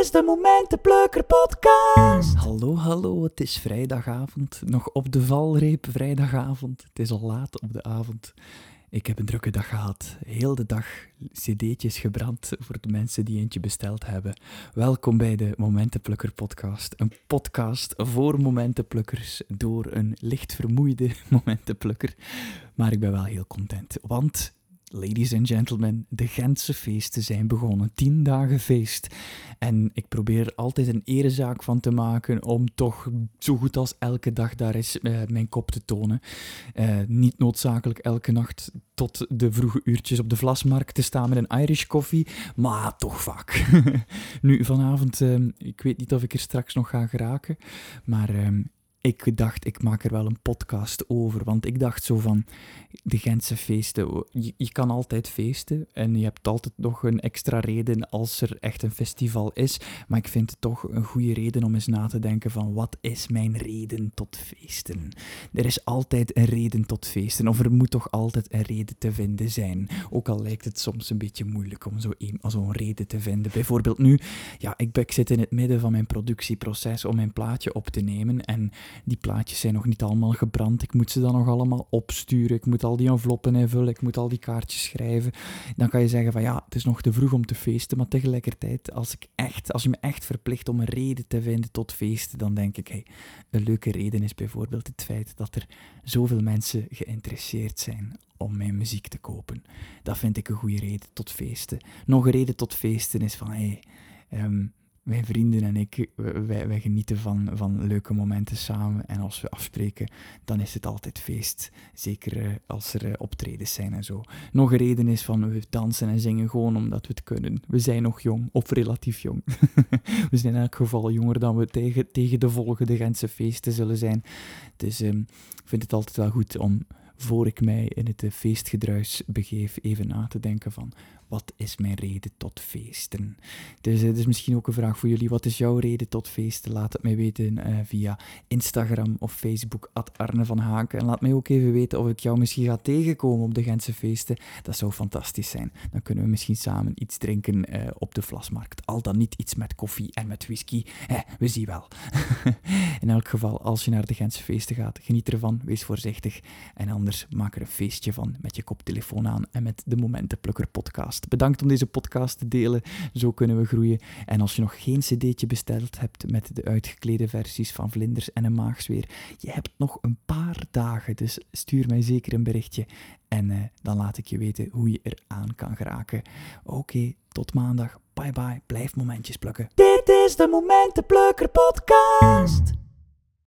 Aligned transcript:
is 0.00 0.10
de 0.10 0.22
Momentenplukker 0.22 1.24
podcast. 1.24 2.34
Hallo, 2.34 2.76
hallo, 2.76 3.22
het 3.22 3.40
is 3.40 3.58
vrijdagavond. 3.58 4.62
Nog 4.64 4.88
op 4.88 5.12
de 5.12 5.22
valreep 5.22 5.86
vrijdagavond. 5.90 6.82
Het 6.82 6.98
is 6.98 7.10
al 7.10 7.20
laat 7.20 7.60
op 7.60 7.72
de 7.72 7.82
avond. 7.82 8.34
Ik 8.90 9.06
heb 9.06 9.18
een 9.18 9.24
drukke 9.24 9.50
dag 9.50 9.68
gehad. 9.68 10.16
Heel 10.26 10.54
de 10.54 10.66
dag 10.66 10.86
cd'tjes 11.32 11.98
gebrand 11.98 12.52
voor 12.58 12.76
de 12.80 12.88
mensen 12.88 13.24
die 13.24 13.40
eentje 13.40 13.60
besteld 13.60 14.06
hebben. 14.06 14.40
Welkom 14.74 15.16
bij 15.16 15.36
de 15.36 15.52
Momentenplukker 15.56 16.32
podcast. 16.32 16.94
Een 16.96 17.12
podcast 17.26 17.94
voor 17.96 18.40
momentenplukkers 18.40 19.42
door 19.48 19.86
een 19.90 20.16
licht 20.20 20.54
vermoeide 20.54 21.10
momentenplukker. 21.28 22.14
Maar 22.74 22.92
ik 22.92 23.00
ben 23.00 23.12
wel 23.12 23.24
heel 23.24 23.46
content, 23.46 23.96
want 24.02 24.52
Ladies 24.92 25.34
and 25.34 25.46
gentlemen, 25.46 26.06
de 26.08 26.26
Gentse 26.26 26.74
feesten 26.74 27.22
zijn 27.22 27.46
begonnen. 27.46 27.90
Tien 27.94 28.22
dagen 28.22 28.60
feest. 28.60 29.14
En 29.60 29.90
ik 29.92 30.08
probeer 30.08 30.46
er 30.46 30.54
altijd 30.54 30.88
een 30.88 31.02
erezaak 31.04 31.62
van 31.62 31.80
te 31.80 31.90
maken 31.90 32.44
om 32.44 32.74
toch 32.74 33.10
zo 33.38 33.56
goed 33.56 33.76
als 33.76 33.94
elke 33.98 34.32
dag 34.32 34.54
daar 34.54 34.74
eens 34.74 34.98
uh, 35.02 35.20
mijn 35.26 35.48
kop 35.48 35.70
te 35.70 35.84
tonen. 35.84 36.20
Uh, 36.74 36.98
niet 37.06 37.38
noodzakelijk 37.38 37.98
elke 37.98 38.32
nacht 38.32 38.72
tot 38.94 39.26
de 39.28 39.52
vroege 39.52 39.80
uurtjes 39.84 40.18
op 40.18 40.30
de 40.30 40.36
vlasmarkt 40.36 40.94
te 40.94 41.02
staan 41.02 41.28
met 41.28 41.38
een 41.38 41.60
Irish 41.60 41.86
coffee, 41.86 42.26
maar 42.56 42.96
toch 42.96 43.22
vaak. 43.22 43.66
nu, 44.42 44.64
vanavond, 44.64 45.20
uh, 45.20 45.48
ik 45.56 45.80
weet 45.80 45.98
niet 45.98 46.14
of 46.14 46.22
ik 46.22 46.32
er 46.32 46.38
straks 46.38 46.74
nog 46.74 46.88
ga 46.88 47.06
geraken, 47.06 47.56
maar 48.04 48.28
ehm, 48.28 48.62
ik 49.00 49.36
dacht, 49.36 49.66
ik 49.66 49.82
maak 49.82 50.04
er 50.04 50.10
wel 50.10 50.26
een 50.26 50.40
podcast 50.42 51.04
over. 51.08 51.44
Want 51.44 51.66
ik 51.66 51.78
dacht 51.78 52.04
zo 52.04 52.18
van, 52.18 52.44
de 53.02 53.18
Gentse 53.18 53.56
feesten, 53.56 54.24
je, 54.30 54.54
je, 54.56 54.72
kan 54.72 54.90
altijd 54.90 55.28
feesten 55.28 55.86
en 55.92 56.18
je 56.18 56.24
hebt 56.24 56.48
altijd 56.48 56.74
nog 56.76 57.02
een 57.02 57.20
extra 57.20 57.58
reden 57.58 58.10
als 58.10 58.40
er 58.40 58.56
echt 58.60 58.82
een 58.82 58.90
festival 58.90 59.52
is. 59.52 59.80
Maar 60.08 60.18
ik 60.18 60.28
vind 60.28 60.50
het 60.50 60.60
toch 60.60 60.82
een 60.82 61.04
goede 61.04 61.32
reden 61.32 61.64
om 61.64 61.74
eens 61.74 61.86
na 61.86 62.06
te 62.06 62.18
denken 62.18 62.50
van, 62.50 62.72
wat 62.72 62.96
is 63.00 63.28
mijn 63.28 63.56
reden 63.56 64.10
tot 64.14 64.36
feesten? 64.36 65.08
Er 65.52 65.64
is 65.64 65.84
altijd 65.84 66.36
een 66.36 66.44
reden 66.44 66.86
tot 66.86 67.06
feesten, 67.06 67.48
of 67.48 67.60
er 67.60 67.72
moet 67.72 67.90
toch 67.90 68.10
altijd 68.10 68.52
een 68.52 68.62
reden 68.62 68.98
te 68.98 69.12
vinden 69.12 69.50
zijn. 69.50 69.88
Ook 70.10 70.28
al 70.28 70.42
lijkt 70.42 70.64
het 70.64 70.78
soms 70.78 71.10
een 71.10 71.18
beetje 71.18 71.44
moeilijk 71.44 71.86
om 71.86 72.00
zo'n 72.00 72.14
zo 72.48 72.68
reden 72.70 73.06
te 73.06 73.20
vinden. 73.20 73.52
Bijvoorbeeld 73.52 73.98
nu, 73.98 74.18
ja, 74.58 74.74
ik, 74.76 74.98
ik 74.98 75.12
zit 75.12 75.30
in 75.30 75.38
het 75.38 75.50
midden 75.50 75.80
van 75.80 75.92
mijn 75.92 76.06
productieproces 76.06 77.04
om 77.04 77.16
mijn 77.16 77.32
plaatje 77.32 77.74
op 77.74 77.88
te 77.88 78.00
nemen 78.00 78.40
en 78.40 78.70
die 79.04 79.16
plaatjes 79.16 79.60
zijn 79.60 79.74
nog 79.74 79.86
niet 79.86 80.02
allemaal 80.02 80.30
gebrand. 80.30 80.82
Ik 80.82 80.94
moet 80.94 81.10
ze 81.10 81.20
dan 81.20 81.32
nog 81.32 81.48
allemaal 81.48 81.86
opsturen. 81.90 82.56
Ik 82.56 82.66
moet 82.66 82.84
al 82.84 82.96
die 82.96 83.08
enveloppen 83.08 83.54
invullen. 83.54 83.88
Ik 83.88 84.02
moet 84.02 84.16
al 84.16 84.28
die 84.28 84.38
kaartjes 84.38 84.82
schrijven. 84.82 85.32
Dan 85.76 85.88
kan 85.88 86.00
je 86.00 86.08
zeggen 86.08 86.32
van 86.32 86.42
ja, 86.42 86.62
het 86.64 86.74
is 86.74 86.84
nog 86.84 87.00
te 87.00 87.12
vroeg 87.12 87.32
om 87.32 87.46
te 87.46 87.54
feesten. 87.54 87.96
Maar 87.96 88.08
tegelijkertijd, 88.08 88.92
als, 88.92 89.14
ik 89.14 89.26
echt, 89.34 89.72
als 89.72 89.82
je 89.82 89.88
me 89.88 89.96
echt 90.00 90.24
verplicht 90.24 90.68
om 90.68 90.80
een 90.80 90.86
reden 90.86 91.26
te 91.26 91.42
vinden 91.42 91.70
tot 91.70 91.92
feesten, 91.92 92.38
dan 92.38 92.54
denk 92.54 92.76
ik, 92.76 92.88
hey, 92.88 93.06
een 93.50 93.62
leuke 93.62 93.90
reden 93.90 94.22
is 94.22 94.34
bijvoorbeeld 94.34 94.86
het 94.86 95.04
feit 95.04 95.36
dat 95.36 95.54
er 95.54 95.66
zoveel 96.04 96.40
mensen 96.40 96.86
geïnteresseerd 96.90 97.78
zijn 97.78 98.18
om 98.36 98.56
mijn 98.56 98.76
muziek 98.76 99.08
te 99.08 99.18
kopen. 99.18 99.64
Dat 100.02 100.18
vind 100.18 100.36
ik 100.36 100.48
een 100.48 100.54
goede 100.56 100.78
reden 100.78 101.08
tot 101.12 101.30
feesten. 101.30 101.78
Nog 102.06 102.24
een 102.24 102.30
reden 102.30 102.56
tot 102.56 102.74
feesten 102.74 103.20
is 103.20 103.34
van 103.34 103.50
hey, 103.50 103.82
um, 104.32 104.72
mijn 105.02 105.24
vrienden 105.24 105.62
en 105.62 105.76
ik, 105.76 106.10
wij, 106.46 106.68
wij, 106.68 106.80
genieten 106.80 107.16
van, 107.16 107.50
van 107.52 107.86
leuke 107.86 108.14
momenten 108.14 108.56
samen. 108.56 109.06
En 109.06 109.20
als 109.20 109.40
we 109.40 109.50
afspreken, 109.50 110.10
dan 110.44 110.60
is 110.60 110.74
het 110.74 110.86
altijd 110.86 111.18
feest. 111.18 111.70
Zeker 111.94 112.36
uh, 112.36 112.48
als 112.66 112.94
er 112.94 113.06
uh, 113.06 113.12
optredens 113.18 113.72
zijn 113.72 113.92
en 113.92 114.04
zo. 114.04 114.22
Nog 114.52 114.72
een 114.72 114.78
reden 114.78 115.08
is 115.08 115.24
van 115.24 115.50
we 115.50 115.62
dansen 115.70 116.08
en 116.08 116.20
zingen 116.20 116.50
gewoon 116.50 116.76
omdat 116.76 117.06
we 117.06 117.12
het 117.12 117.22
kunnen. 117.22 117.62
We 117.68 117.78
zijn 117.78 118.02
nog 118.02 118.20
jong, 118.20 118.48
of 118.52 118.70
relatief 118.70 119.20
jong. 119.20 119.42
we 120.30 120.36
zijn 120.36 120.54
in 120.54 120.60
elk 120.60 120.74
geval 120.74 121.10
jonger 121.10 121.38
dan 121.38 121.56
we 121.56 121.66
tegen, 121.66 122.12
tegen 122.12 122.40
de 122.40 122.50
volgende 122.50 122.96
Gentse 122.96 123.28
feesten 123.28 123.72
zullen 123.72 123.96
zijn. 123.96 124.22
Dus 124.76 125.00
um, 125.00 125.26
ik 125.62 125.68
vind 125.68 125.82
het 125.82 125.92
altijd 125.92 126.16
wel 126.16 126.30
goed 126.30 126.58
om 126.58 126.86
voor 127.22 127.46
ik 127.46 127.60
mij 127.60 127.84
in 127.94 128.06
het 128.06 128.22
uh, 128.22 128.30
feestgedruis 128.30 129.22
begeef, 129.26 129.78
even 129.82 130.06
na 130.06 130.26
te 130.26 130.40
denken 130.40 130.72
van 130.72 130.92
wat 131.28 131.52
is 131.56 131.76
mijn 131.76 131.94
reden 131.94 132.30
tot 132.36 132.60
feesten? 132.60 133.36
Dus 133.80 134.00
het 134.00 134.18
is 134.18 134.26
misschien 134.26 134.56
ook 134.56 134.66
een 134.66 134.72
vraag 134.72 134.98
voor 134.98 135.08
jullie. 135.08 135.28
Wat 135.28 135.44
is 135.44 135.58
jouw 135.58 135.78
reden 135.78 136.08
tot 136.08 136.28
feesten? 136.28 136.72
Laat 136.72 136.92
het 136.92 137.02
mij 137.02 137.16
weten 137.16 137.58
uh, 137.58 137.78
via 137.84 138.18
Instagram 138.48 139.16
of 139.18 139.32
Facebook, 139.34 139.90
at 139.92 140.18
Arne 140.18 140.44
van 140.44 140.58
Haken. 140.58 140.98
En 140.98 141.04
laat 141.04 141.20
mij 141.20 141.32
ook 141.32 141.48
even 141.48 141.72
weten 141.72 142.00
of 142.00 142.08
ik 142.08 142.18
jou 142.18 142.38
misschien 142.38 142.64
ga 142.64 142.76
tegenkomen 142.76 143.44
op 143.44 143.54
de 143.54 143.62
Gentse 143.62 143.92
feesten. 143.92 144.36
Dat 144.62 144.76
zou 144.76 144.92
fantastisch 144.92 145.50
zijn. 145.50 145.72
Dan 145.90 146.02
kunnen 146.02 146.24
we 146.24 146.30
misschien 146.30 146.56
samen 146.56 146.92
iets 146.94 147.16
drinken 147.18 147.64
op 147.98 148.14
de 148.14 148.22
Vlasmarkt. 148.22 148.86
Al 148.86 149.02
dan 149.02 149.18
niet 149.18 149.34
iets 149.34 149.54
met 149.54 149.74
koffie 149.74 150.12
en 150.12 150.26
met 150.26 150.46
whisky. 150.46 150.84
Eh, 151.08 151.18
we 151.38 151.48
zien 151.48 151.66
wel. 151.66 151.88
In 153.00 153.10
elk 153.10 153.28
geval, 153.28 153.60
als 153.60 153.84
je 153.84 153.90
naar 153.90 154.06
de 154.06 154.14
Gentse 154.14 154.42
feesten 154.42 154.76
gaat, 154.76 154.98
geniet 155.02 155.32
ervan, 155.32 155.60
wees 155.64 155.84
voorzichtig. 155.84 156.40
En 156.74 156.88
anders 156.88 157.09
maak 157.30 157.54
er 157.54 157.60
een 157.60 157.66
feestje 157.66 158.12
van 158.12 158.36
met 158.40 158.56
je 158.56 158.62
koptelefoon 158.62 159.28
aan 159.28 159.44
en 159.50 159.62
met 159.62 159.82
de 159.86 159.96
Momentenplukker 159.96 160.66
podcast. 160.66 161.28
Bedankt 161.28 161.62
om 161.62 161.68
deze 161.68 161.86
podcast 161.86 162.38
te 162.38 162.48
delen. 162.48 162.82
Zo 163.14 163.32
kunnen 163.32 163.58
we 163.58 163.66
groeien. 163.66 164.00
En 164.26 164.40
als 164.40 164.56
je 164.56 164.62
nog 164.62 164.82
geen 164.82 164.98
cd'tje 164.98 165.46
besteld 165.46 166.00
hebt 166.00 166.30
met 166.30 166.50
de 166.52 166.64
uitgeklede 166.64 167.28
versies 167.28 167.72
van 167.72 167.90
Vlinders 167.90 168.32
en 168.32 168.44
een 168.44 168.54
Maagzweer, 168.54 169.08
je 169.38 169.50
hebt 169.50 169.70
nog 169.76 169.98
een 170.00 170.18
paar 170.24 170.64
dagen. 170.70 171.16
Dus 171.16 171.40
stuur 171.52 171.86
mij 171.88 172.02
zeker 172.02 172.32
een 172.32 172.44
berichtje. 172.44 172.86
En 173.28 173.50
uh, 173.50 173.58
dan 173.82 173.96
laat 173.96 174.18
ik 174.18 174.26
je 174.26 174.38
weten 174.38 174.68
hoe 174.70 174.90
je 174.90 175.00
eraan 175.02 175.54
kan 175.54 175.76
geraken. 175.76 176.22
Oké, 176.64 177.12
tot 177.28 177.54
maandag. 177.54 177.98
Bye 178.14 178.32
bye. 178.32 178.60
Blijf 178.66 178.96
momentjes 178.96 179.36
plukken. 179.36 179.68
Dit 179.74 180.08
is 180.26 180.36
de 180.36 180.48
Momentenplukker 180.48 181.48
podcast. 181.48 182.78